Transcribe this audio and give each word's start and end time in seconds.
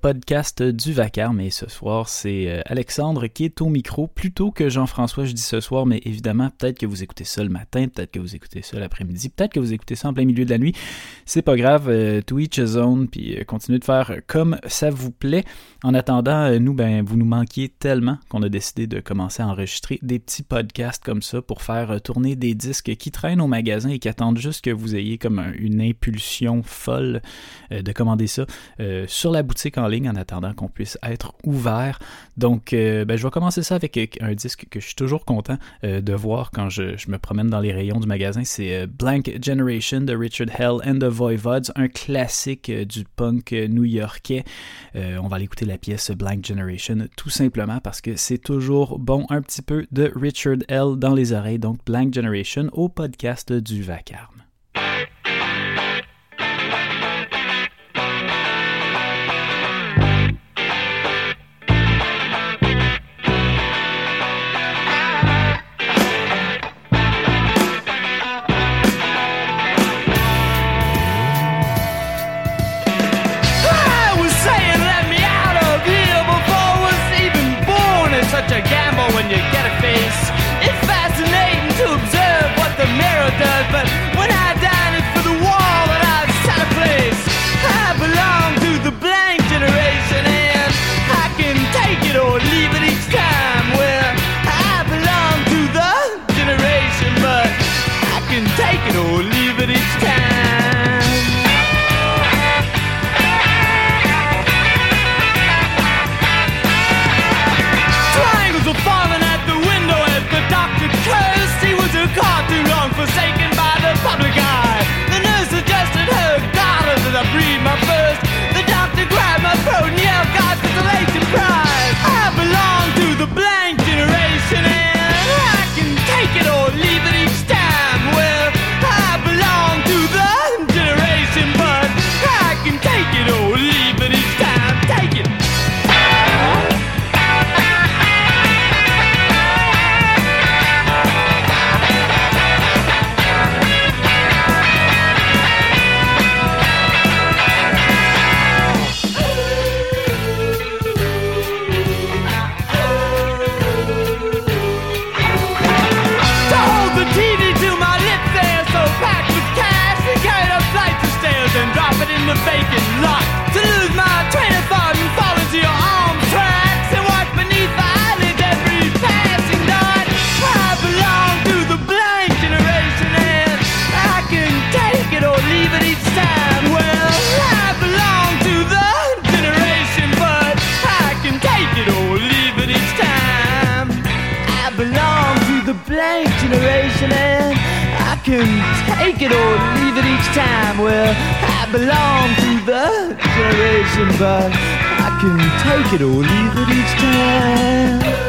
podcast 0.00 0.62
du 0.62 0.92
Vacarme 0.92 1.40
et 1.40 1.50
ce 1.50 1.68
soir, 1.68 2.08
c'est 2.08 2.48
euh, 2.48 2.60
Alexandre 2.66 3.26
qui 3.26 3.44
est 3.44 3.60
au 3.60 3.68
micro 3.68 4.06
plutôt 4.06 4.50
que 4.50 4.68
Jean-François, 4.68 5.24
je 5.24 5.32
dis 5.32 5.42
ce 5.42 5.60
soir, 5.60 5.86
mais 5.86 6.00
évidemment, 6.04 6.50
peut-être 6.50 6.78
que 6.78 6.86
vous 6.86 7.02
écoutez 7.02 7.24
ça 7.24 7.42
le 7.42 7.50
matin, 7.50 7.86
peut-être 7.88 8.10
que 8.10 8.18
vous 8.18 8.34
écoutez 8.34 8.62
ça 8.62 8.78
l'après-midi, 8.78 9.28
peut-être 9.28 9.52
que 9.52 9.60
vous 9.60 9.72
écoutez 9.72 9.94
ça 9.94 10.08
en 10.08 10.14
plein 10.14 10.24
milieu 10.24 10.44
de 10.44 10.50
la 10.50 10.58
nuit. 10.58 10.74
C'est 11.26 11.42
pas 11.42 11.56
grave, 11.56 11.88
euh, 11.88 12.22
Twitch 12.22 12.60
zone, 12.60 13.08
puis 13.08 13.36
continuez 13.46 13.78
de 13.78 13.84
faire 13.84 14.20
comme 14.26 14.58
ça 14.66 14.90
vous 14.90 15.10
plaît. 15.10 15.44
En 15.82 15.94
attendant, 15.94 16.58
nous, 16.58 16.74
ben, 16.74 17.02
vous 17.04 17.16
nous 17.16 17.24
manquiez 17.24 17.68
tellement 17.68 18.18
qu'on 18.28 18.42
a 18.42 18.48
décidé 18.48 18.86
de 18.86 19.00
commencer 19.00 19.42
à 19.42 19.48
enregistrer 19.48 19.98
des 20.02 20.18
petits 20.18 20.42
podcasts 20.42 21.02
comme 21.02 21.22
ça 21.22 21.42
pour 21.42 21.62
faire 21.62 22.00
tourner 22.02 22.36
des 22.36 22.54
disques 22.54 22.94
qui 22.96 23.10
traînent 23.10 23.40
au 23.40 23.46
magasin 23.46 23.90
et 23.90 23.98
qui 23.98 24.08
attendent 24.08 24.38
juste 24.38 24.64
que 24.64 24.70
vous 24.70 24.96
ayez 24.96 25.18
comme 25.18 25.42
une 25.58 25.80
impulsion 25.80 26.62
folle 26.62 27.22
de 27.70 27.92
commander 27.92 28.26
ça. 28.26 28.46
Euh, 28.80 29.04
sur 29.08 29.30
la 29.30 29.42
boutique 29.42 29.78
en 29.78 29.86
en 30.08 30.16
attendant 30.16 30.54
qu'on 30.54 30.68
puisse 30.68 30.98
être 31.02 31.34
ouvert. 31.44 31.98
Donc, 32.36 32.72
euh, 32.72 33.04
ben, 33.04 33.16
je 33.16 33.24
vais 33.24 33.30
commencer 33.30 33.62
ça 33.62 33.74
avec 33.74 34.18
un 34.20 34.34
disque 34.34 34.66
que 34.70 34.80
je 34.80 34.86
suis 34.86 34.94
toujours 34.94 35.24
content 35.24 35.58
euh, 35.84 36.00
de 36.00 36.12
voir 36.12 36.50
quand 36.50 36.68
je, 36.68 36.82
me 37.08 37.18
promène 37.18 37.48
dans 37.48 37.60
les 37.60 37.72
rayons 37.72 37.98
du 37.98 38.06
magasin. 38.06 38.42
C'est 38.44 38.86
Blank 38.86 39.32
Generation 39.42 40.02
de 40.02 40.14
Richard 40.14 40.48
Hell 40.58 40.78
and 40.86 40.98
the 40.98 41.10
Voivods, 41.10 41.72
un 41.74 41.88
classique 41.88 42.70
du 42.70 43.04
punk 43.04 43.52
new-yorkais. 43.52 44.44
on 44.94 45.28
va 45.28 45.36
aller 45.36 45.44
écouter 45.44 45.64
la 45.64 45.78
pièce 45.78 46.10
Blank 46.10 46.46
Generation 46.46 47.08
tout 47.16 47.30
simplement 47.30 47.80
parce 47.80 48.00
que 48.00 48.16
c'est 48.16 48.38
toujours 48.38 48.98
bon 48.98 49.26
un 49.28 49.42
petit 49.42 49.62
peu 49.62 49.86
de 49.90 50.12
Richard 50.14 50.58
Hell 50.68 50.96
dans 50.96 51.14
les 51.14 51.32
oreilles. 51.32 51.58
Donc, 51.58 51.78
Blank 51.84 52.14
Generation 52.14 52.68
au 52.72 52.88
podcast 52.88 53.52
du 53.52 53.82
Vacarme. 53.82 54.40
and 186.82 187.58
I 188.10 188.16
can 188.24 188.48
take 188.96 189.20
it 189.22 189.32
or 189.32 189.50
leave 189.76 189.96
it 189.96 190.06
each 190.06 190.28
time. 190.34 190.78
Well, 190.78 191.14
I 191.16 191.70
belong 191.70 192.28
to 192.44 192.50
the 192.64 193.16
generation, 193.36 194.08
but 194.18 194.50
I 194.52 195.10
can 195.20 195.38
take 195.66 195.92
it 195.92 196.02
or 196.02 196.08
leave 196.08 196.54
it 196.56 196.68
each 196.78 196.92
time. 197.00 198.19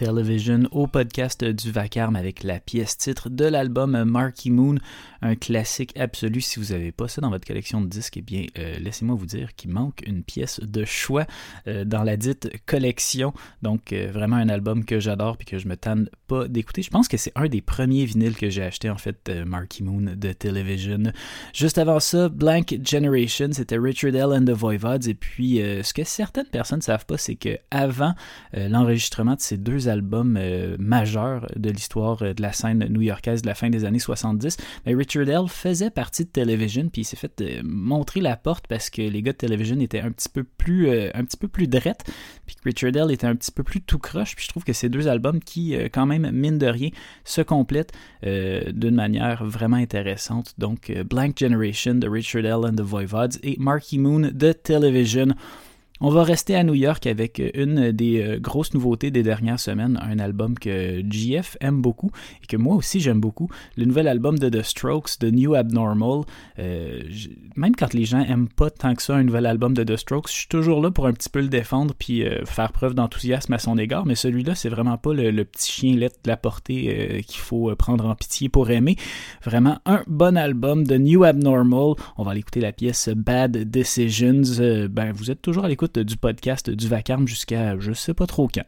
Television 0.00 0.62
au 0.70 0.86
podcast 0.86 1.44
du 1.44 1.70
Vacarme 1.70 2.16
avec 2.16 2.42
la 2.42 2.58
pièce 2.58 2.96
titre 2.96 3.28
de 3.28 3.44
l'album 3.44 4.02
Marky 4.04 4.50
Moon, 4.50 4.76
un 5.20 5.34
classique 5.34 5.94
absolu. 5.98 6.40
Si 6.40 6.58
vous 6.58 6.72
n'avez 6.72 6.90
pas 6.90 7.06
ça 7.06 7.20
dans 7.20 7.28
votre 7.28 7.46
collection 7.46 7.82
de 7.82 7.86
disques, 7.86 8.16
eh 8.16 8.22
bien, 8.22 8.46
euh, 8.58 8.78
laissez-moi 8.78 9.14
vous 9.14 9.26
dire 9.26 9.54
qu'il 9.54 9.72
manque 9.72 10.00
une 10.06 10.22
pièce 10.22 10.58
de 10.60 10.86
choix 10.86 11.26
euh, 11.66 11.84
dans 11.84 12.02
la 12.02 12.16
dite 12.16 12.48
collection. 12.64 13.34
Donc, 13.60 13.92
euh, 13.92 14.10
vraiment 14.10 14.36
un 14.36 14.48
album 14.48 14.86
que 14.86 15.00
j'adore 15.00 15.36
et 15.38 15.44
que 15.44 15.58
je 15.58 15.68
me 15.68 15.76
tanne 15.76 16.08
pas 16.28 16.48
d'écouter. 16.48 16.80
Je 16.80 16.88
pense 16.88 17.06
que 17.06 17.18
c'est 17.18 17.32
un 17.34 17.48
des 17.48 17.60
premiers 17.60 18.06
vinyles 18.06 18.36
que 18.36 18.48
j'ai 18.48 18.62
acheté, 18.62 18.88
en 18.88 18.96
fait, 18.96 19.30
Marky 19.44 19.82
Moon 19.82 20.14
de 20.16 20.32
Television. 20.32 21.12
Juste 21.52 21.76
avant 21.76 22.00
ça, 22.00 22.30
Blank 22.30 22.74
Generation, 22.82 23.50
c'était 23.52 23.76
Richard 23.76 24.14
L. 24.14 24.32
and 24.32 24.46
the 24.46 24.56
Voivods. 24.56 25.06
Et 25.06 25.14
puis, 25.14 25.58
ce 25.58 25.92
que 25.92 26.04
certaines 26.04 26.46
personnes 26.46 26.78
ne 26.78 26.84
savent 26.84 27.04
pas, 27.04 27.18
c'est 27.18 27.36
que 27.36 27.58
avant 27.70 28.14
l'enregistrement 28.54 29.34
de 29.34 29.40
ces 29.40 29.58
deux 29.58 29.89
albums 29.90 30.36
euh, 30.38 30.76
majeurs 30.78 31.46
de 31.56 31.70
l'histoire 31.70 32.22
euh, 32.22 32.32
de 32.32 32.40
la 32.40 32.52
scène 32.52 32.86
new-yorkaise 32.88 33.42
de 33.42 33.46
la 33.46 33.54
fin 33.54 33.68
des 33.68 33.84
années 33.84 33.98
70. 33.98 34.56
Mais 34.86 34.94
Richard 34.94 35.28
L. 35.28 35.48
faisait 35.48 35.90
partie 35.90 36.24
de 36.24 36.30
Television, 36.30 36.88
puis 36.88 37.02
il 37.02 37.04
s'est 37.04 37.16
fait 37.16 37.40
euh, 37.42 37.60
montrer 37.64 38.20
la 38.20 38.36
porte 38.36 38.66
parce 38.66 38.88
que 38.88 39.02
les 39.02 39.22
gars 39.22 39.32
de 39.32 39.36
Television 39.36 39.78
étaient 39.80 40.00
un 40.00 40.12
petit 40.12 40.28
peu 40.28 40.44
plus, 40.44 40.90
un 40.90 41.24
petit 41.24 41.36
peu 41.36 41.48
plus 41.48 41.68
puis 41.70 42.56
que 42.56 42.62
Richard 42.64 42.96
L. 42.96 43.12
était 43.12 43.26
un 43.26 43.36
petit 43.36 43.52
peu 43.52 43.62
plus 43.62 43.80
tout 43.80 43.98
croche. 43.98 44.34
Puis 44.34 44.44
je 44.44 44.48
trouve 44.50 44.64
que 44.64 44.72
ces 44.72 44.88
deux 44.88 45.08
albums 45.08 45.40
qui, 45.40 45.76
quand 45.92 46.06
même, 46.06 46.30
mine 46.30 46.58
de 46.58 46.66
rien, 46.66 46.90
se 47.24 47.42
complètent 47.42 47.92
d'une 48.22 48.94
manière 48.94 49.44
vraiment 49.44 49.76
intéressante. 49.76 50.54
Donc, 50.58 50.92
Blank 51.08 51.38
Generation 51.38 51.94
de 51.94 52.08
Richard 52.08 52.44
L. 52.44 52.66
and 52.66 52.76
the 52.76 52.80
Voivods 52.80 53.38
et 53.42 53.56
Marky 53.58 53.98
Moon 53.98 54.30
de 54.32 54.52
Television. 54.52 55.28
On 56.02 56.08
va 56.08 56.22
rester 56.22 56.56
à 56.56 56.64
New 56.64 56.72
York 56.72 57.06
avec 57.06 57.42
une 57.52 57.92
des 57.92 58.22
euh, 58.22 58.38
grosses 58.38 58.72
nouveautés 58.72 59.10
des 59.10 59.22
dernières 59.22 59.60
semaines, 59.60 60.00
un 60.02 60.18
album 60.18 60.58
que 60.58 61.02
GF 61.06 61.58
aime 61.60 61.82
beaucoup 61.82 62.10
et 62.42 62.46
que 62.46 62.56
moi 62.56 62.74
aussi 62.74 63.00
j'aime 63.00 63.20
beaucoup, 63.20 63.50
le 63.76 63.84
nouvel 63.84 64.08
album 64.08 64.38
de 64.38 64.48
The 64.48 64.62
Strokes, 64.62 65.18
The 65.18 65.24
New 65.24 65.54
Abnormal. 65.54 66.22
Euh, 66.58 67.02
même 67.54 67.76
quand 67.76 67.92
les 67.92 68.06
gens 68.06 68.20
aiment 68.20 68.48
pas 68.48 68.70
tant 68.70 68.94
que 68.94 69.02
ça 69.02 69.14
un 69.14 69.24
nouvel 69.24 69.44
album 69.44 69.74
de 69.74 69.84
The 69.84 69.98
Strokes, 69.98 70.28
je 70.30 70.36
suis 70.36 70.48
toujours 70.48 70.80
là 70.80 70.90
pour 70.90 71.06
un 71.06 71.12
petit 71.12 71.28
peu 71.28 71.42
le 71.42 71.48
défendre 71.48 71.94
puis 71.98 72.24
euh, 72.24 72.46
faire 72.46 72.72
preuve 72.72 72.94
d'enthousiasme 72.94 73.52
à 73.52 73.58
son 73.58 73.76
égard, 73.76 74.06
mais 74.06 74.14
celui-là 74.14 74.54
c'est 74.54 74.70
vraiment 74.70 74.96
pas 74.96 75.12
le, 75.12 75.44
petit 75.44 75.70
chien 75.70 75.96
de 75.96 76.08
la 76.24 76.36
portée 76.38 77.22
qu'il 77.26 77.40
faut 77.40 77.74
prendre 77.76 78.06
en 78.06 78.14
pitié 78.14 78.48
pour 78.48 78.70
aimer. 78.70 78.96
Vraiment 79.44 79.80
un 79.84 80.02
bon 80.06 80.38
album 80.38 80.86
de 80.86 80.96
New 80.96 81.24
Abnormal. 81.24 81.94
On 82.16 82.22
va 82.22 82.30
aller 82.30 82.40
écouter 82.40 82.60
la 82.60 82.72
pièce 82.72 83.10
Bad 83.10 83.70
Decisions. 83.70 84.42
ben 84.90 85.12
vous 85.12 85.30
êtes 85.30 85.42
toujours 85.42 85.66
à 85.66 85.68
l'écoute 85.68 85.89
du 85.98 86.16
podcast 86.16 86.70
du 86.70 86.88
vacarme 86.88 87.26
jusqu'à 87.26 87.78
je 87.78 87.92
sais 87.92 88.14
pas 88.14 88.26
trop 88.26 88.48
quand. 88.48 88.64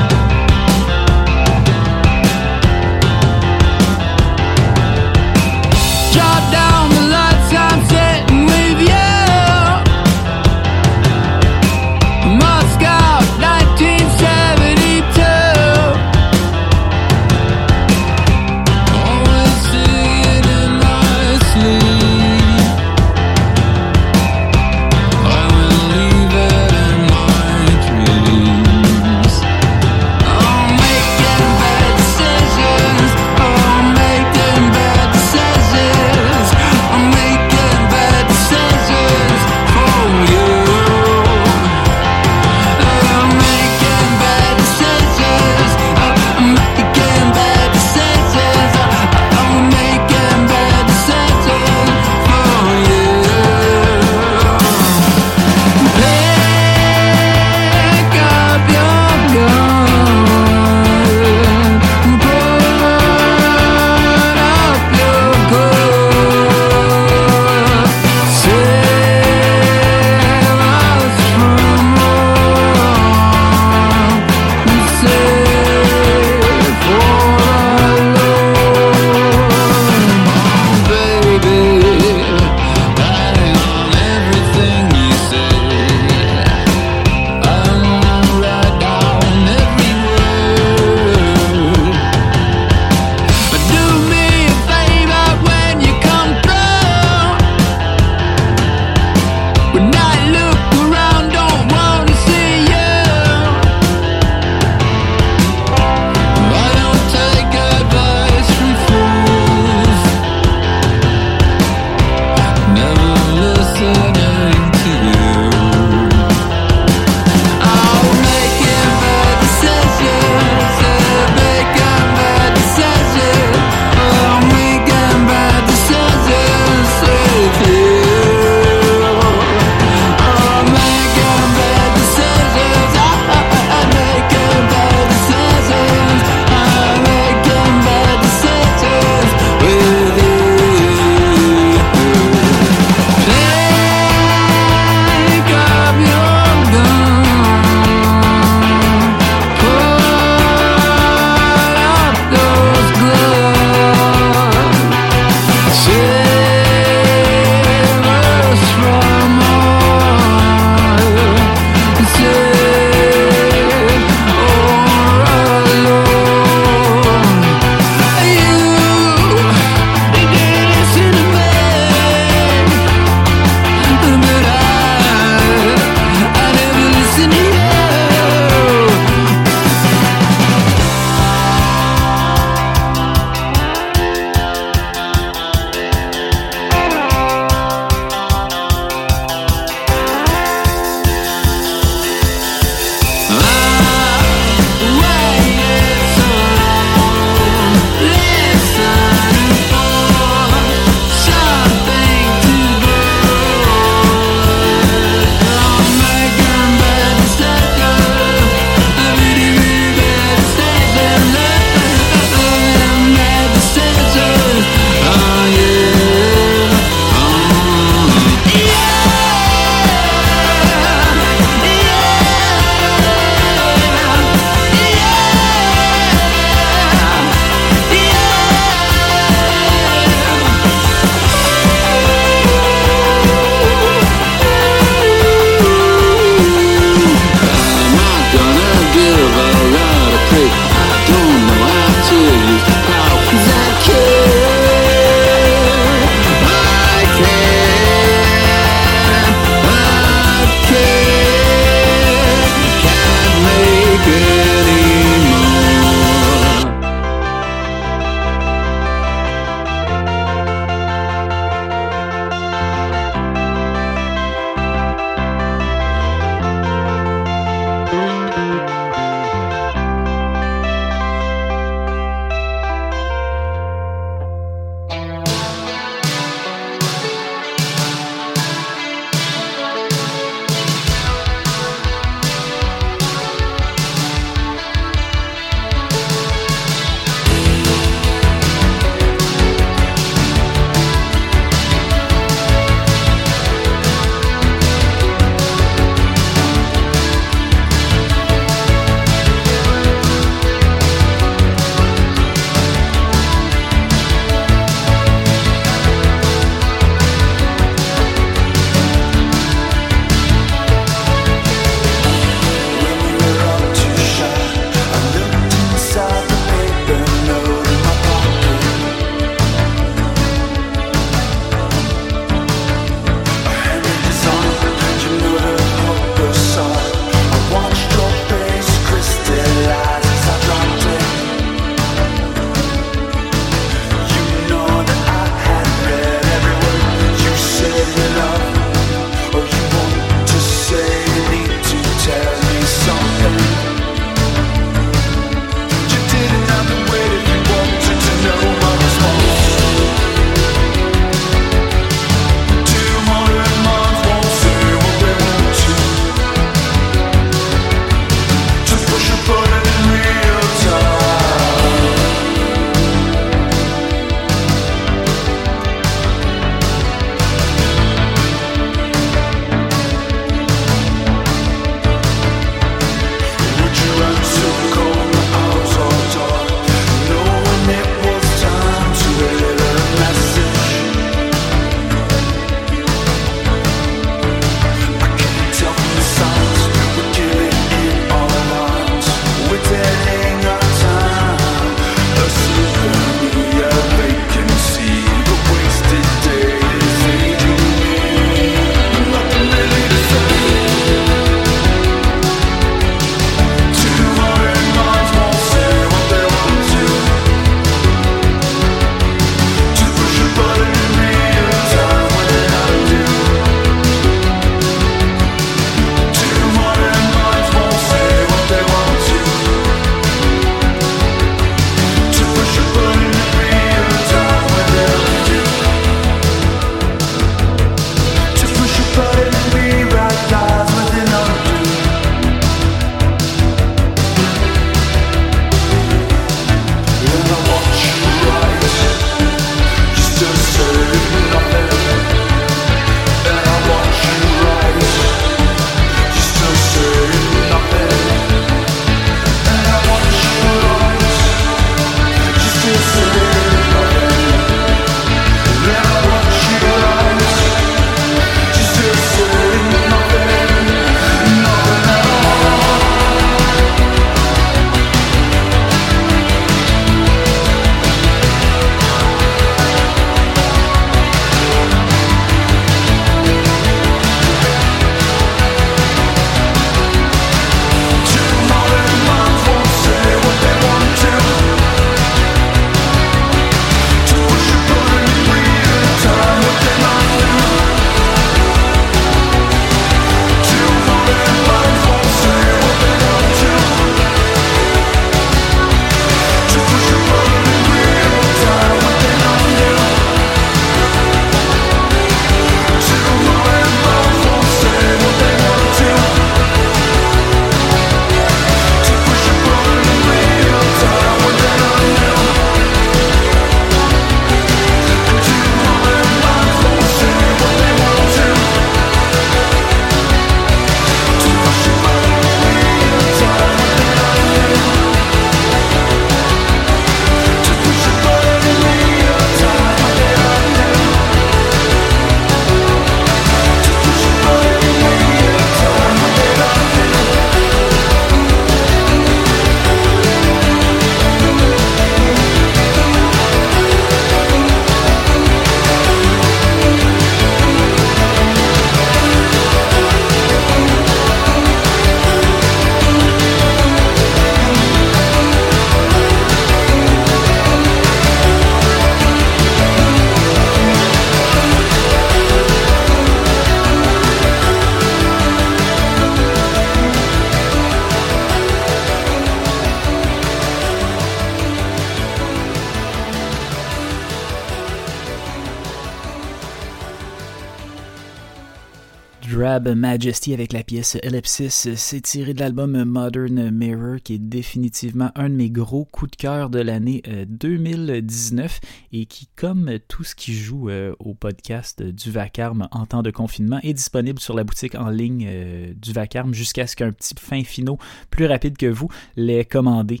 Majesty 579.66 580.32
avec 580.34 580.52
la 580.52 580.62
pièce 580.62 580.96
Ellipsis. 581.02 581.68
C'est 581.74 582.00
tiré 582.00 582.34
de 582.34 582.40
l'album 582.40 582.84
Modern 582.84 583.50
Mirror, 583.50 583.96
qui 584.02 584.14
est 584.14 584.18
définitivement 584.18 585.10
un 585.16 585.28
de 585.28 585.34
mes 585.34 585.50
gros 585.50 585.84
coups 585.84 586.12
de 586.12 586.16
cœur 586.16 586.48
de 586.48 586.60
l'année 586.60 587.02
2019 587.26 588.60
euh, 588.62 588.66
et 588.92 589.06
qui, 589.06 589.28
comme 589.36 589.78
tout 589.88 590.04
ce 590.04 590.14
qui 590.14 590.32
joue 590.32 590.70
euh, 590.70 590.94
au 591.00 591.14
podcast 591.14 591.82
du 591.82 592.10
Vacarme 592.10 592.68
en 592.70 592.86
temps 592.86 593.02
de 593.02 593.10
confinement, 593.10 593.58
est 593.62 593.74
disponible 593.74 594.20
sur 594.20 594.34
la 594.34 594.44
boutique 594.44 594.74
en 594.76 594.90
ligne 594.90 595.26
euh, 595.28 595.72
du 595.74 595.92
Vacarme 595.92 596.34
jusqu'à 596.34 596.66
ce 596.66 596.76
qu'un 596.76 596.92
petit 596.92 597.14
fin 597.18 597.42
finaux 597.42 597.78
plus 598.10 598.26
rapide 598.26 598.56
que 598.56 598.66
vous 598.66 598.88
l'ait 599.16 599.44
commandé. 599.44 600.00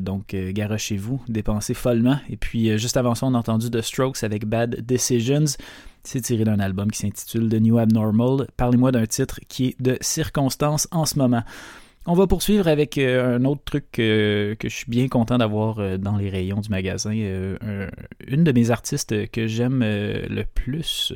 donc, 0.00 0.34
garochez-vous, 0.34 1.20
dépensez 1.28 1.74
follement. 1.74 2.18
Et 2.30 2.36
puis, 2.36 2.78
juste 2.78 2.96
avant 2.96 3.14
ça, 3.14 3.26
on 3.26 3.34
a 3.34 3.38
entendu 3.38 3.70
The 3.70 3.82
Strokes 3.82 4.22
avec 4.22 4.46
Bad 4.46 4.86
Decisions. 4.86 5.56
C'est 6.04 6.20
tiré 6.20 6.44
d'un 6.44 6.60
album 6.60 6.90
qui 6.90 6.98
s'intitule 6.98 7.48
The 7.48 7.54
New 7.54 7.78
Abnormal. 7.78 8.46
Parlez-moi 8.56 8.92
d'un 8.92 9.06
titre 9.06 9.40
qui 9.48 9.68
est 9.68 9.82
de 9.82 9.96
circonstance 10.02 10.86
en 10.90 11.06
ce 11.06 11.18
moment. 11.18 11.42
On 12.06 12.12
va 12.12 12.26
poursuivre 12.26 12.68
avec 12.68 12.98
euh, 12.98 13.38
un 13.38 13.44
autre 13.46 13.62
truc 13.64 13.98
euh, 13.98 14.54
que 14.56 14.68
je 14.68 14.74
suis 14.74 14.90
bien 14.90 15.08
content 15.08 15.38
d'avoir 15.38 15.78
euh, 15.78 15.96
dans 15.96 16.18
les 16.18 16.28
rayons 16.28 16.60
du 16.60 16.68
magasin. 16.68 17.12
une 17.12 18.44
de 18.44 18.52
mes 18.52 18.70
artistes 18.70 19.30
que 19.30 19.46
j'aime 19.46 19.80
le 19.80 20.42
plus. 20.42 21.14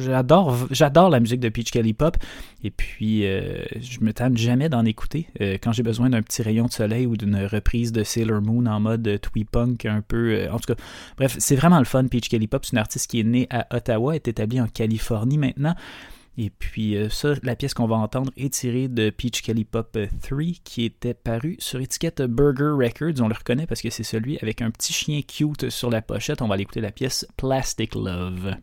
j'adore, 0.00 0.56
j'adore 0.72 1.10
la 1.10 1.20
musique 1.20 1.38
de 1.38 1.48
Peach 1.48 1.70
Kelly 1.70 1.94
Pop. 1.94 2.16
Et 2.64 2.70
puis, 2.70 3.22
je 3.22 4.00
me 4.00 4.12
tente 4.12 4.36
jamais 4.36 4.68
d'en 4.68 4.84
écouter. 4.84 5.28
quand 5.62 5.72
j'ai 5.72 5.82
besoin 5.82 6.10
d'un 6.10 6.22
petit 6.22 6.42
rayon 6.42 6.66
de 6.66 6.72
soleil 6.72 7.06
ou 7.06 7.16
d'une 7.16 7.44
reprise 7.44 7.92
de 7.92 8.02
Sailor 8.02 8.42
Moon 8.42 8.66
en 8.66 8.80
mode 8.80 9.20
twee 9.20 9.44
punk 9.44 9.84
un 9.86 10.00
peu. 10.00 10.48
en 10.50 10.58
tout 10.58 10.74
cas, 10.74 10.80
bref, 11.16 11.36
c'est 11.38 11.56
vraiment 11.56 11.78
le 11.78 11.84
fun. 11.84 12.06
Peach 12.06 12.28
Kelly 12.28 12.48
Pop, 12.48 12.64
c'est 12.64 12.72
une 12.72 12.78
artiste 12.78 13.10
qui 13.10 13.20
est 13.20 13.24
née 13.24 13.46
à 13.50 13.66
Ottawa, 13.76 14.16
est 14.16 14.26
établie 14.26 14.60
en 14.60 14.66
Californie 14.66 15.38
maintenant. 15.38 15.74
Et 16.40 16.50
puis 16.50 16.96
euh, 16.96 17.08
ça, 17.08 17.34
la 17.42 17.56
pièce 17.56 17.74
qu'on 17.74 17.88
va 17.88 17.96
entendre 17.96 18.30
est 18.36 18.54
tirée 18.54 18.86
de 18.86 19.10
Peach 19.10 19.42
Kelly 19.42 19.64
Pop 19.64 19.98
3 20.22 20.38
qui 20.62 20.84
était 20.84 21.12
paru 21.12 21.56
sur 21.58 21.80
étiquette 21.80 22.22
Burger 22.22 22.70
Records. 22.78 23.20
On 23.20 23.26
le 23.26 23.34
reconnaît 23.34 23.66
parce 23.66 23.82
que 23.82 23.90
c'est 23.90 24.04
celui 24.04 24.38
avec 24.40 24.62
un 24.62 24.70
petit 24.70 24.92
chien 24.92 25.20
cute 25.22 25.68
sur 25.68 25.90
la 25.90 26.00
pochette. 26.00 26.40
On 26.40 26.46
va 26.46 26.54
aller 26.54 26.62
écouter 26.62 26.80
la 26.80 26.92
pièce 26.92 27.26
Plastic 27.36 27.96
Love. 27.96 28.54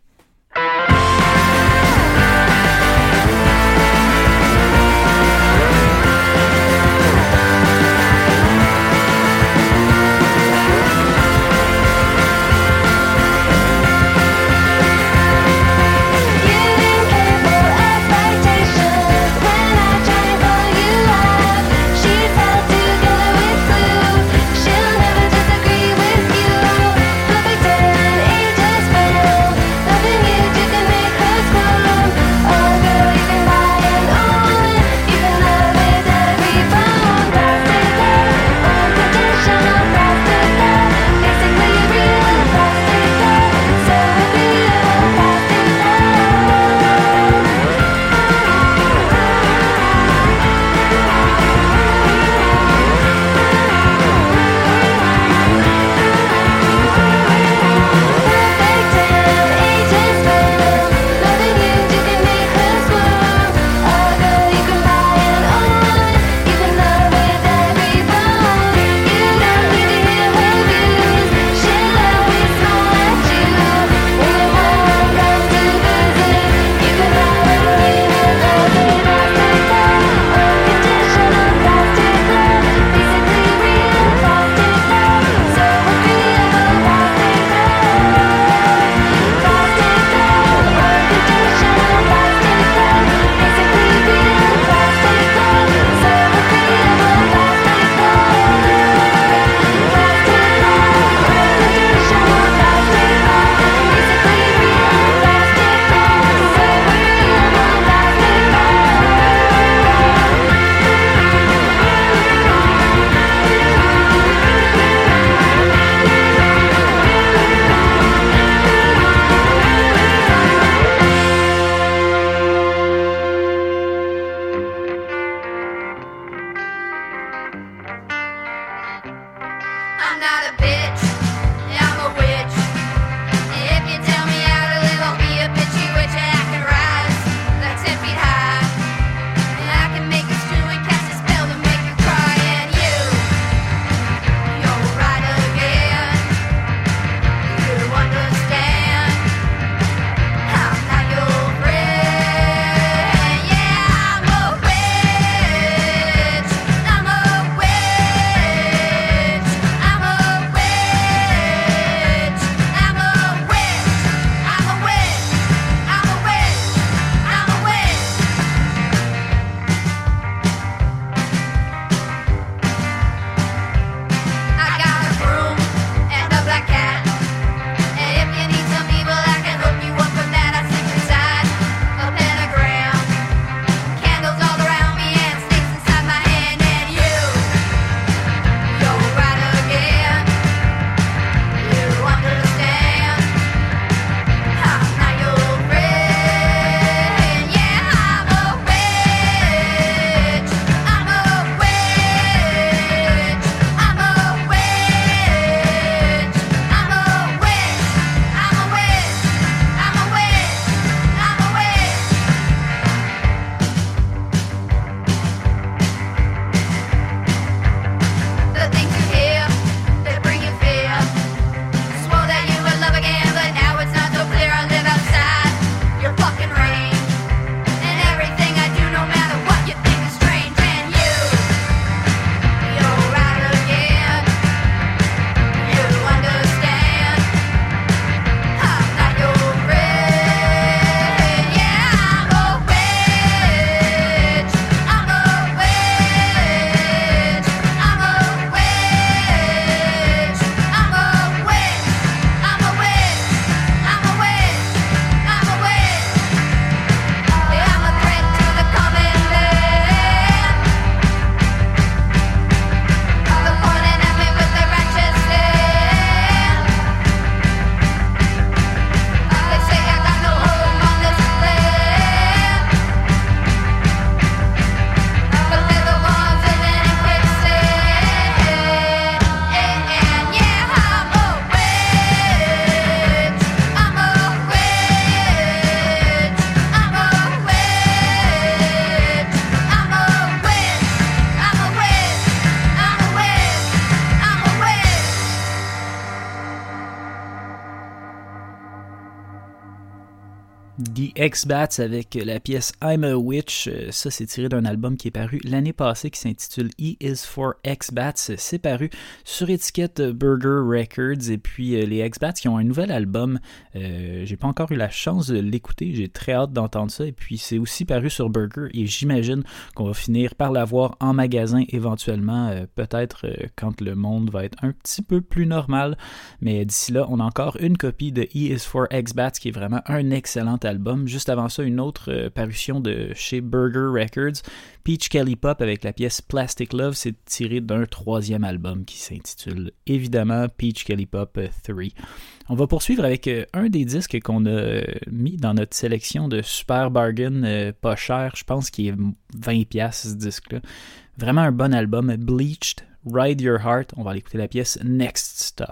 X-Bats 301.26 301.80
avec 301.80 302.14
la 302.24 302.40
pièce 302.40 302.72
I'm 302.84 303.04
a 303.04 303.16
Witch. 303.16 303.68
Euh, 303.68 303.88
ça, 303.90 304.12
c'est 304.12 304.28
tiré 304.28 304.48
d'un 304.48 304.64
album 304.64 304.96
qui 304.96 305.08
est 305.08 305.12
paru 305.12 305.42
l'année 305.44 305.74
passée 305.74 306.12
qui 306.12 306.20
s'intitule 306.20 306.70
E 306.80 306.98
is 307.02 307.26
for 307.26 307.56
X-Bats. 307.66 308.14
C'est 308.38 308.60
paru 308.60 308.92
sur 309.24 309.50
étiquette 309.50 310.00
Burger 310.04 310.62
Records. 310.64 311.32
Et 311.32 311.40
puis, 311.40 311.78
euh, 311.78 311.88
les 311.88 312.06
X-Bats 312.06 312.34
qui 312.34 312.48
ont 312.48 312.60
un 312.60 312.64
nouvel 312.64 312.92
album. 312.92 313.40
Euh, 313.76 314.22
j'ai 314.24 314.38
pas 314.38 314.46
encore 314.46 314.72
eu 314.72 314.76
la 314.76 314.92
chance 314.92 315.26
de 315.26 315.40
l'écouter. 315.40 315.96
J'ai 315.96 316.10
très 316.10 316.34
hâte 316.34 316.54
d'entendre 316.54 316.92
ça. 316.92 317.08
Et 317.08 317.12
puis, 317.12 317.40
c'est 317.40 317.58
aussi 317.58 317.86
paru 317.86 318.12
sur 318.12 318.30
Burger. 318.30 318.68
Et 318.76 318.86
j'imagine 318.86 319.42
qu'on 319.74 319.86
va 319.86 319.96
finir 319.96 320.36
par 320.36 320.52
l'avoir 320.52 320.96
en 321.00 321.14
magasin 321.14 321.64
éventuellement. 321.70 322.54
Peut-être 322.76 323.26
quand 323.56 323.82
le 323.82 323.96
monde 323.96 324.30
va 324.30 324.46
être 324.46 324.64
un 324.64 324.74
petit 324.74 325.02
peu 325.02 325.22
plus 325.22 325.48
normal. 325.48 325.98
Mais 326.40 326.66
d'ici 326.66 326.92
là, 326.92 327.08
on 327.10 327.20
a 327.20 327.24
encore 327.24 327.58
une 327.60 327.78
copie 327.78 328.12
de 328.12 328.22
E 328.22 328.54
is 328.54 328.60
for 328.60 328.86
X-Bats 328.92 329.32
qui 329.32 329.48
est 329.48 329.52
vraiment 329.52 329.82
un 329.88 330.12
excellent 330.12 330.58
album. 330.58 331.08
Juste 331.16 331.30
avant 331.30 331.48
ça, 331.48 331.64
une 331.64 331.80
autre 331.80 332.12
euh, 332.12 332.30
parution 332.30 332.82
de 332.82 333.14
chez 333.16 333.40
Burger 333.40 334.02
Records. 334.02 334.42
Peach 334.84 335.08
Kelly 335.08 335.38
Pop 335.38 335.62
avec 335.62 335.86
la 335.86 335.94
pièce 335.94 336.20
Plastic 336.20 336.74
Love, 336.74 336.94
c'est 336.96 337.16
tiré 337.24 337.62
d'un 337.62 337.86
troisième 337.86 338.44
album 338.44 338.84
qui 338.84 338.98
s'intitule 338.98 339.72
évidemment 339.88 340.48
Peach 340.50 340.84
Kelly 340.84 341.06
Pop 341.06 341.40
3. 341.64 341.76
On 342.50 342.56
va 342.56 342.68
poursuivre 342.68 343.06
avec 343.06 343.30
euh, 343.30 343.46
un 343.54 343.70
des 343.70 343.86
disques 343.86 344.20
qu'on 344.22 344.46
a 344.46 344.50
euh, 344.50 344.84
mis 345.10 345.38
dans 345.38 345.54
notre 345.54 345.74
sélection 345.74 346.28
de 346.28 346.42
super 346.42 346.92
bargain 346.92 347.72
pas 347.80 347.96
cher. 347.96 348.34
Je 348.36 348.44
pense 348.44 348.70
qu'il 348.70 348.88
est 348.88 348.96
20$ 349.40 349.94
ce 349.94 350.16
disque-là. 350.16 350.60
Vraiment 351.18 351.44
un 351.44 351.54
bon 351.54 351.74
album. 351.74 352.14
Bleached, 352.18 352.82
Ride 353.10 353.40
Your 353.40 353.62
Heart. 353.62 353.94
On 353.96 354.04
va 354.04 354.12
aller 354.12 354.20
écouter 354.20 354.38
la 354.38 354.50
pièce 354.50 354.78
Next 354.84 355.40
Stop. 355.40 355.72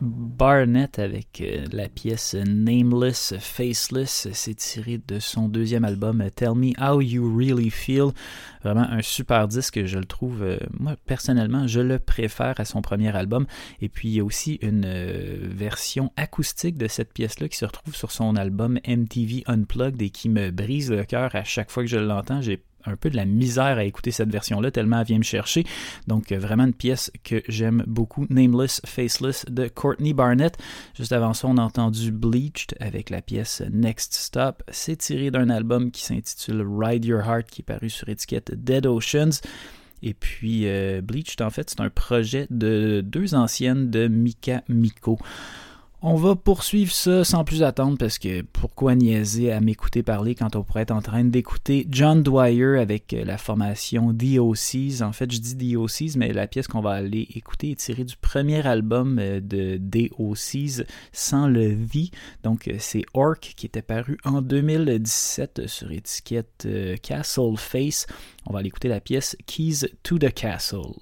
Barnett 0.00 0.98
avec 0.98 1.40
euh, 1.40 1.64
la 1.72 1.88
pièce 1.88 2.34
Nameless 2.34 3.34
Faceless. 3.40 4.28
C'est 4.32 4.54
tiré 4.54 5.00
de 5.06 5.18
son 5.18 5.48
deuxième 5.48 5.84
album 5.84 6.24
Tell 6.36 6.54
Me 6.54 6.72
How 6.80 7.00
You 7.00 7.36
Really 7.36 7.70
Feel. 7.70 8.12
Vraiment 8.62 8.82
un 8.88 9.02
super 9.02 9.48
disque, 9.48 9.84
je 9.84 9.98
le 9.98 10.04
trouve, 10.04 10.42
euh, 10.42 10.58
moi 10.78 10.94
personnellement, 11.04 11.66
je 11.66 11.80
le 11.80 11.98
préfère 11.98 12.54
à 12.58 12.64
son 12.64 12.80
premier 12.80 13.14
album. 13.16 13.46
Et 13.80 13.88
puis 13.88 14.08
il 14.08 14.14
y 14.14 14.20
a 14.20 14.24
aussi 14.24 14.58
une 14.62 14.84
euh, 14.86 15.48
version 15.50 16.12
acoustique 16.16 16.78
de 16.78 16.86
cette 16.86 17.12
pièce-là 17.12 17.48
qui 17.48 17.56
se 17.56 17.64
retrouve 17.64 17.96
sur 17.96 18.12
son 18.12 18.36
album 18.36 18.78
MTV 18.86 19.42
Unplugged 19.46 20.00
et 20.00 20.10
qui 20.10 20.28
me 20.28 20.50
brise 20.50 20.92
le 20.92 21.04
cœur 21.04 21.34
à 21.34 21.42
chaque 21.42 21.70
fois 21.70 21.82
que 21.82 21.88
je 21.88 21.98
l'entends. 21.98 22.40
Un 22.84 22.96
peu 22.96 23.10
de 23.10 23.16
la 23.16 23.24
misère 23.24 23.78
à 23.78 23.84
écouter 23.84 24.10
cette 24.10 24.30
version-là, 24.30 24.70
tellement 24.70 25.00
elle 25.00 25.06
vient 25.06 25.18
me 25.18 25.22
chercher. 25.22 25.64
Donc, 26.06 26.32
euh, 26.32 26.38
vraiment 26.38 26.64
une 26.64 26.74
pièce 26.74 27.10
que 27.24 27.42
j'aime 27.48 27.84
beaucoup, 27.86 28.26
Nameless 28.30 28.80
Faceless 28.84 29.44
de 29.48 29.68
Courtney 29.68 30.14
Barnett. 30.14 30.56
Juste 30.96 31.12
avant 31.12 31.34
ça, 31.34 31.48
on 31.48 31.56
a 31.56 31.62
entendu 31.62 32.12
Bleached 32.12 32.76
avec 32.80 33.10
la 33.10 33.22
pièce 33.22 33.62
Next 33.70 34.14
Stop. 34.14 34.62
C'est 34.70 34.96
tiré 34.96 35.30
d'un 35.30 35.50
album 35.50 35.90
qui 35.90 36.02
s'intitule 36.04 36.66
Ride 36.66 37.04
Your 37.04 37.20
Heart, 37.20 37.50
qui 37.50 37.62
est 37.62 37.64
paru 37.64 37.90
sur 37.90 38.08
étiquette 38.08 38.52
Dead 38.54 38.86
Oceans. 38.86 39.40
Et 40.02 40.14
puis, 40.14 40.66
euh, 40.66 41.00
Bleached, 41.00 41.42
en 41.42 41.50
fait, 41.50 41.70
c'est 41.70 41.80
un 41.80 41.90
projet 41.90 42.46
de 42.50 43.02
deux 43.04 43.34
anciennes 43.34 43.90
de 43.90 44.08
Mika 44.08 44.62
Miko. 44.68 45.18
On 46.04 46.16
va 46.16 46.34
poursuivre 46.34 46.90
ça 46.90 47.22
sans 47.22 47.44
plus 47.44 47.62
attendre 47.62 47.96
parce 47.96 48.18
que 48.18 48.42
pourquoi 48.42 48.96
niaiser 48.96 49.52
à 49.52 49.60
m'écouter 49.60 50.02
parler 50.02 50.34
quand 50.34 50.56
on 50.56 50.64
pourrait 50.64 50.82
être 50.82 50.90
en 50.90 51.00
train 51.00 51.22
d'écouter 51.22 51.86
John 51.88 52.24
Dwyer 52.24 52.80
avec 52.80 53.14
la 53.24 53.38
formation 53.38 54.12
DOCs. 54.12 55.00
En 55.00 55.12
fait, 55.12 55.30
je 55.30 55.38
dis 55.38 55.54
DOCs, 55.54 56.16
mais 56.16 56.32
la 56.32 56.48
pièce 56.48 56.66
qu'on 56.66 56.80
va 56.80 56.90
aller 56.90 57.28
écouter 57.36 57.70
est 57.70 57.76
tirée 57.76 58.02
du 58.02 58.16
premier 58.16 58.66
album 58.66 59.20
euh, 59.20 59.40
de 59.40 59.76
DOCs 59.76 60.84
sans 61.12 61.46
le 61.46 61.68
V. 61.68 62.10
Donc, 62.42 62.66
euh, 62.66 62.74
c'est 62.80 63.04
Orc 63.14 63.38
qui 63.38 63.66
était 63.66 63.80
paru 63.80 64.18
en 64.24 64.42
2017 64.42 65.68
sur 65.68 65.92
étiquette 65.92 66.64
euh, 66.66 66.96
Castle 67.00 67.56
Face. 67.56 68.08
On 68.46 68.52
va 68.52 68.58
aller 68.58 68.68
écouter 68.68 68.88
la 68.88 69.00
pièce 69.00 69.36
Keys 69.46 69.86
to 70.02 70.18
the 70.18 70.34
Castle. 70.34 70.96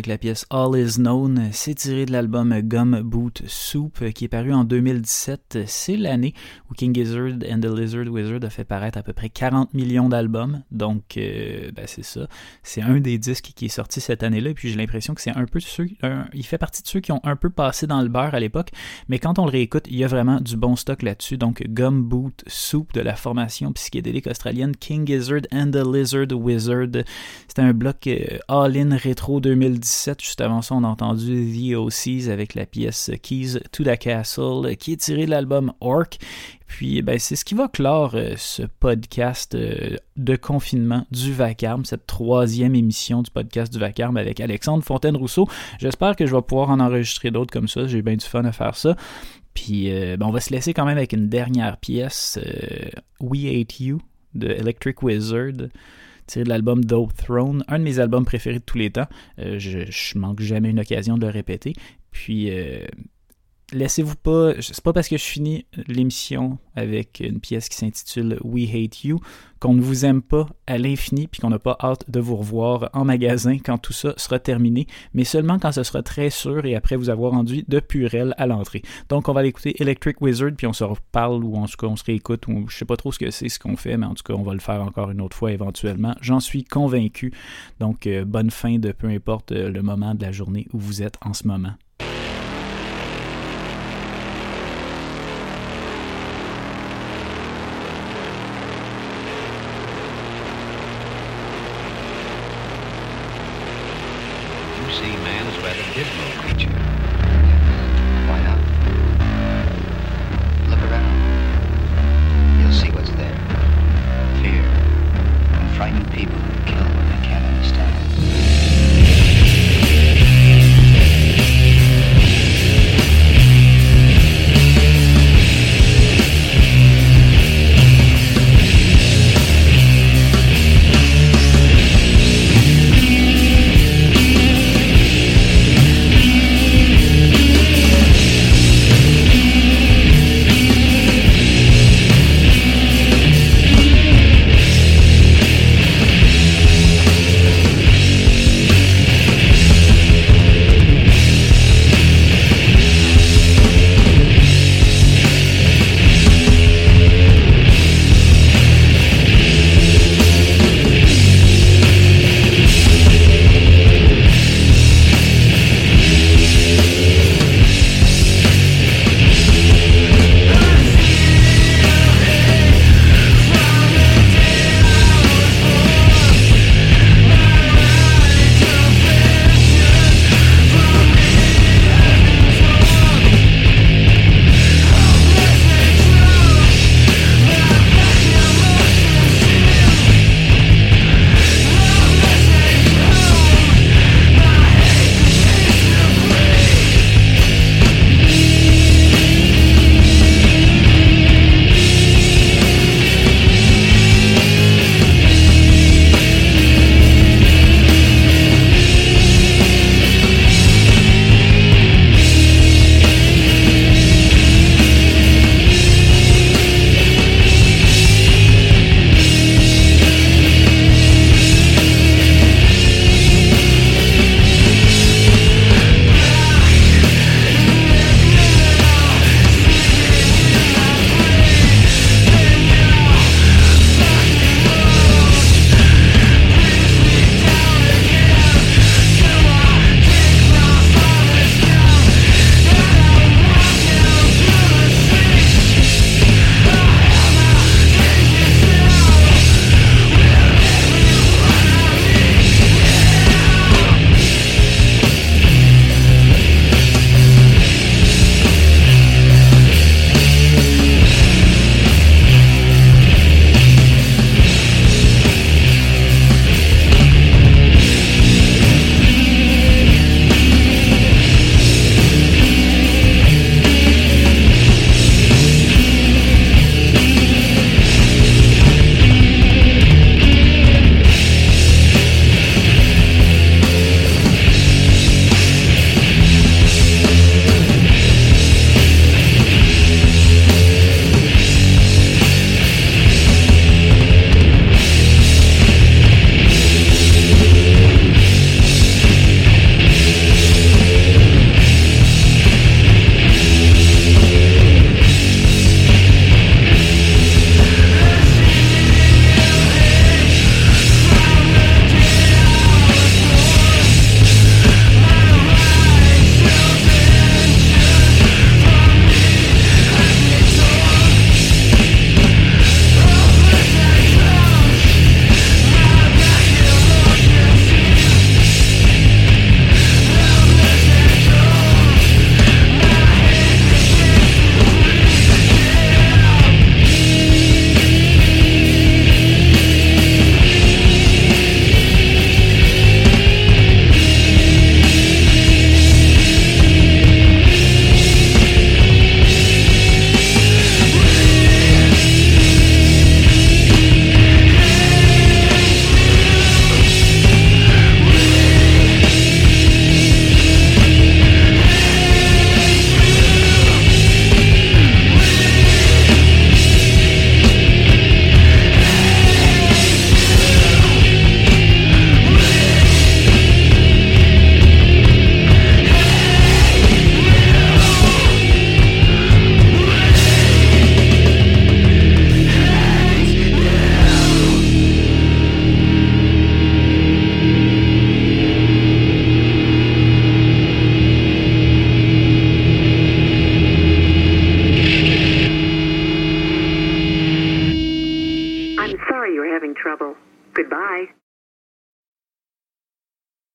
Avec 0.00 0.06
la 0.06 0.16
pièce 0.16 0.46
All 0.48 0.78
Is 0.78 0.96
Known. 0.98 1.50
C'est 1.52 1.74
tiré 1.74 2.06
de 2.06 2.12
l'album 2.12 2.58
Gum 2.62 3.02
Boot 3.02 3.42
Soup 3.46 4.02
qui 4.14 4.24
est 4.24 4.28
paru 4.28 4.54
en 4.54 4.64
2017. 4.64 5.58
C'est 5.66 5.98
l'année 5.98 6.32
où 6.70 6.74
King 6.74 6.94
Gizzard 6.94 7.34
and 7.52 7.60
the 7.60 7.66
Lizard 7.66 8.06
Wizard 8.06 8.42
a 8.42 8.48
fait 8.48 8.64
paraître 8.64 8.96
à 8.96 9.02
peu 9.02 9.12
près 9.12 9.28
40 9.28 9.74
millions 9.74 10.08
d'albums. 10.08 10.62
Donc, 10.70 11.18
euh, 11.18 11.70
ben 11.72 11.84
c'est 11.86 12.02
ça. 12.02 12.28
C'est 12.62 12.80
un 12.80 12.98
des 12.98 13.18
disques 13.18 13.50
qui 13.54 13.66
est 13.66 13.68
sorti 13.68 14.00
cette 14.00 14.22
année-là. 14.22 14.54
Puis 14.54 14.70
j'ai 14.70 14.76
l'impression 14.78 15.12
que 15.12 15.20
c'est 15.20 15.36
un 15.36 15.44
peu 15.44 15.60
ceux. 15.60 15.88
il 16.32 16.46
fait 16.46 16.56
partie 16.56 16.82
de 16.82 16.88
ceux 16.88 17.00
qui 17.00 17.12
ont 17.12 17.20
un 17.24 17.36
peu 17.36 17.50
passé 17.50 17.86
dans 17.86 18.00
le 18.00 18.08
beurre 18.08 18.34
à 18.34 18.40
l'époque. 18.40 18.70
Mais 19.08 19.18
quand 19.18 19.38
on 19.38 19.44
le 19.44 19.50
réécoute, 19.50 19.84
il 19.90 19.96
y 19.96 20.04
a 20.04 20.08
vraiment 20.08 20.40
du 20.40 20.56
bon 20.56 20.76
stock 20.76 21.02
là-dessus. 21.02 21.36
Donc, 21.36 21.62
Gum 21.68 22.04
Boot 22.04 22.42
Soup 22.46 22.90
de 22.94 23.02
la 23.02 23.16
formation 23.16 23.70
psychédélique 23.74 24.28
australienne 24.28 24.74
King 24.76 25.06
Gizzard 25.06 25.42
and 25.52 25.72
the 25.72 25.84
Lizard 25.84 26.32
Wizard. 26.32 27.04
C'était 27.48 27.60
un 27.60 27.74
bloc 27.74 28.06
euh, 28.06 28.38
All-In 28.48 28.96
Retro 28.96 29.40
2017. 29.40 29.90
Juste 30.18 30.40
avant 30.40 30.62
ça, 30.62 30.74
on 30.74 30.84
a 30.84 30.88
entendu 30.88 31.52
The 31.52 31.74
OCs 31.76 32.30
avec 32.30 32.54
la 32.54 32.64
pièce 32.64 33.10
Keys 33.22 33.60
to 33.72 33.84
the 33.84 33.98
Castle 33.98 34.76
qui 34.78 34.92
est 34.92 34.96
tirée 34.96 35.26
de 35.26 35.30
l'album 35.30 35.72
Orc. 35.80 36.18
Puis 36.66 37.02
ben, 37.02 37.18
c'est 37.18 37.36
ce 37.36 37.44
qui 37.44 37.54
va 37.54 37.68
clore 37.68 38.12
euh, 38.14 38.34
ce 38.36 38.62
podcast 38.62 39.54
euh, 39.54 39.96
de 40.16 40.36
confinement 40.36 41.06
du 41.10 41.32
Vacarme, 41.32 41.84
cette 41.84 42.06
troisième 42.06 42.74
émission 42.74 43.22
du 43.22 43.30
podcast 43.30 43.72
du 43.72 43.78
Vacarme 43.78 44.16
avec 44.16 44.40
Alexandre 44.40 44.84
Fontaine-Rousseau. 44.84 45.48
J'espère 45.78 46.16
que 46.16 46.26
je 46.26 46.34
vais 46.34 46.42
pouvoir 46.42 46.70
en 46.70 46.80
enregistrer 46.80 47.30
d'autres 47.30 47.52
comme 47.52 47.68
ça. 47.68 47.86
J'ai 47.86 48.02
bien 48.02 48.16
du 48.16 48.24
fun 48.24 48.44
à 48.44 48.52
faire 48.52 48.76
ça. 48.76 48.96
Puis 49.52 49.90
ben, 49.90 50.22
on 50.22 50.30
va 50.30 50.40
se 50.40 50.50
laisser 50.50 50.72
quand 50.72 50.86
même 50.86 50.96
avec 50.96 51.12
une 51.12 51.28
dernière 51.28 51.76
pièce, 51.76 52.38
We 53.20 53.46
Hate 53.46 53.80
You 53.80 54.00
de 54.34 54.48
Electric 54.48 55.02
Wizard 55.02 55.68
tiré 56.30 56.44
de 56.44 56.48
l'album 56.48 56.84
The 56.84 56.94
Throne, 57.16 57.64
un 57.68 57.78
de 57.78 57.84
mes 57.84 57.98
albums 57.98 58.24
préférés 58.24 58.58
de 58.58 58.64
tous 58.64 58.78
les 58.78 58.90
temps. 58.90 59.08
Euh, 59.38 59.58
je, 59.58 59.80
je 59.90 60.18
manque 60.18 60.40
jamais 60.40 60.70
une 60.70 60.80
occasion 60.80 61.16
de 61.16 61.26
le 61.26 61.32
répéter. 61.32 61.74
Puis 62.10 62.50
euh, 62.50 62.86
laissez-vous 63.72 64.16
pas. 64.16 64.52
C'est 64.60 64.82
pas 64.82 64.92
parce 64.92 65.08
que 65.08 65.16
je 65.16 65.24
finis 65.24 65.66
l'émission 65.86 66.58
avec 66.76 67.20
une 67.20 67.40
pièce 67.40 67.68
qui 67.68 67.76
s'intitule 67.76 68.38
We 68.42 68.68
Hate 68.72 69.04
You 69.04 69.20
qu'on 69.60 69.74
ne 69.74 69.82
vous 69.82 70.06
aime 70.06 70.22
pas 70.22 70.46
à 70.66 70.78
l'infini 70.78 71.28
puis 71.28 71.40
qu'on 71.40 71.50
n'a 71.50 71.58
pas 71.58 71.76
hâte 71.80 72.10
de 72.10 72.18
vous 72.18 72.36
revoir 72.36 72.88
en 72.94 73.04
magasin 73.04 73.58
quand 73.58 73.76
tout 73.76 73.92
ça 73.92 74.14
sera 74.16 74.38
terminé, 74.38 74.86
mais 75.12 75.24
seulement 75.24 75.58
quand 75.58 75.70
ce 75.70 75.82
sera 75.82 76.02
très 76.02 76.30
sûr 76.30 76.64
et 76.64 76.74
après 76.74 76.96
vous 76.96 77.10
avoir 77.10 77.32
rendu 77.32 77.62
de 77.68 77.78
purelle 77.78 78.34
à 78.38 78.46
l'entrée. 78.46 78.82
Donc 79.10 79.28
on 79.28 79.32
va 79.34 79.40
aller 79.40 79.50
écouter 79.50 79.80
Electric 79.80 80.20
Wizard 80.22 80.52
puis 80.56 80.66
on 80.66 80.72
se 80.72 80.84
reparle 80.84 81.44
ou 81.44 81.56
en 81.56 81.66
tout 81.66 81.76
cas 81.76 81.86
on 81.86 81.96
se 81.96 82.04
réécoute 82.04 82.48
ou 82.48 82.66
je 82.68 82.76
sais 82.76 82.86
pas 82.86 82.96
trop 82.96 83.12
ce 83.12 83.18
que 83.18 83.30
c'est 83.30 83.50
ce 83.50 83.58
qu'on 83.58 83.76
fait, 83.76 83.98
mais 83.98 84.06
en 84.06 84.14
tout 84.14 84.24
cas 84.24 84.34
on 84.34 84.42
va 84.42 84.54
le 84.54 84.60
faire 84.60 84.82
encore 84.82 85.10
une 85.10 85.20
autre 85.20 85.36
fois 85.36 85.52
éventuellement. 85.52 86.14
J'en 86.22 86.40
suis 86.40 86.64
convaincu. 86.64 87.32
Donc 87.80 88.06
euh, 88.06 88.24
bonne 88.24 88.50
fin 88.50 88.78
de 88.78 88.92
peu 88.92 89.08
importe 89.08 89.52
euh, 89.52 89.70
le 89.70 89.82
moment 89.82 90.14
de 90.14 90.22
la 90.22 90.32
journée 90.32 90.66
où 90.72 90.78
vous 90.78 91.02
êtes 91.02 91.16
en 91.20 91.34
ce 91.34 91.46
moment. 91.46 91.74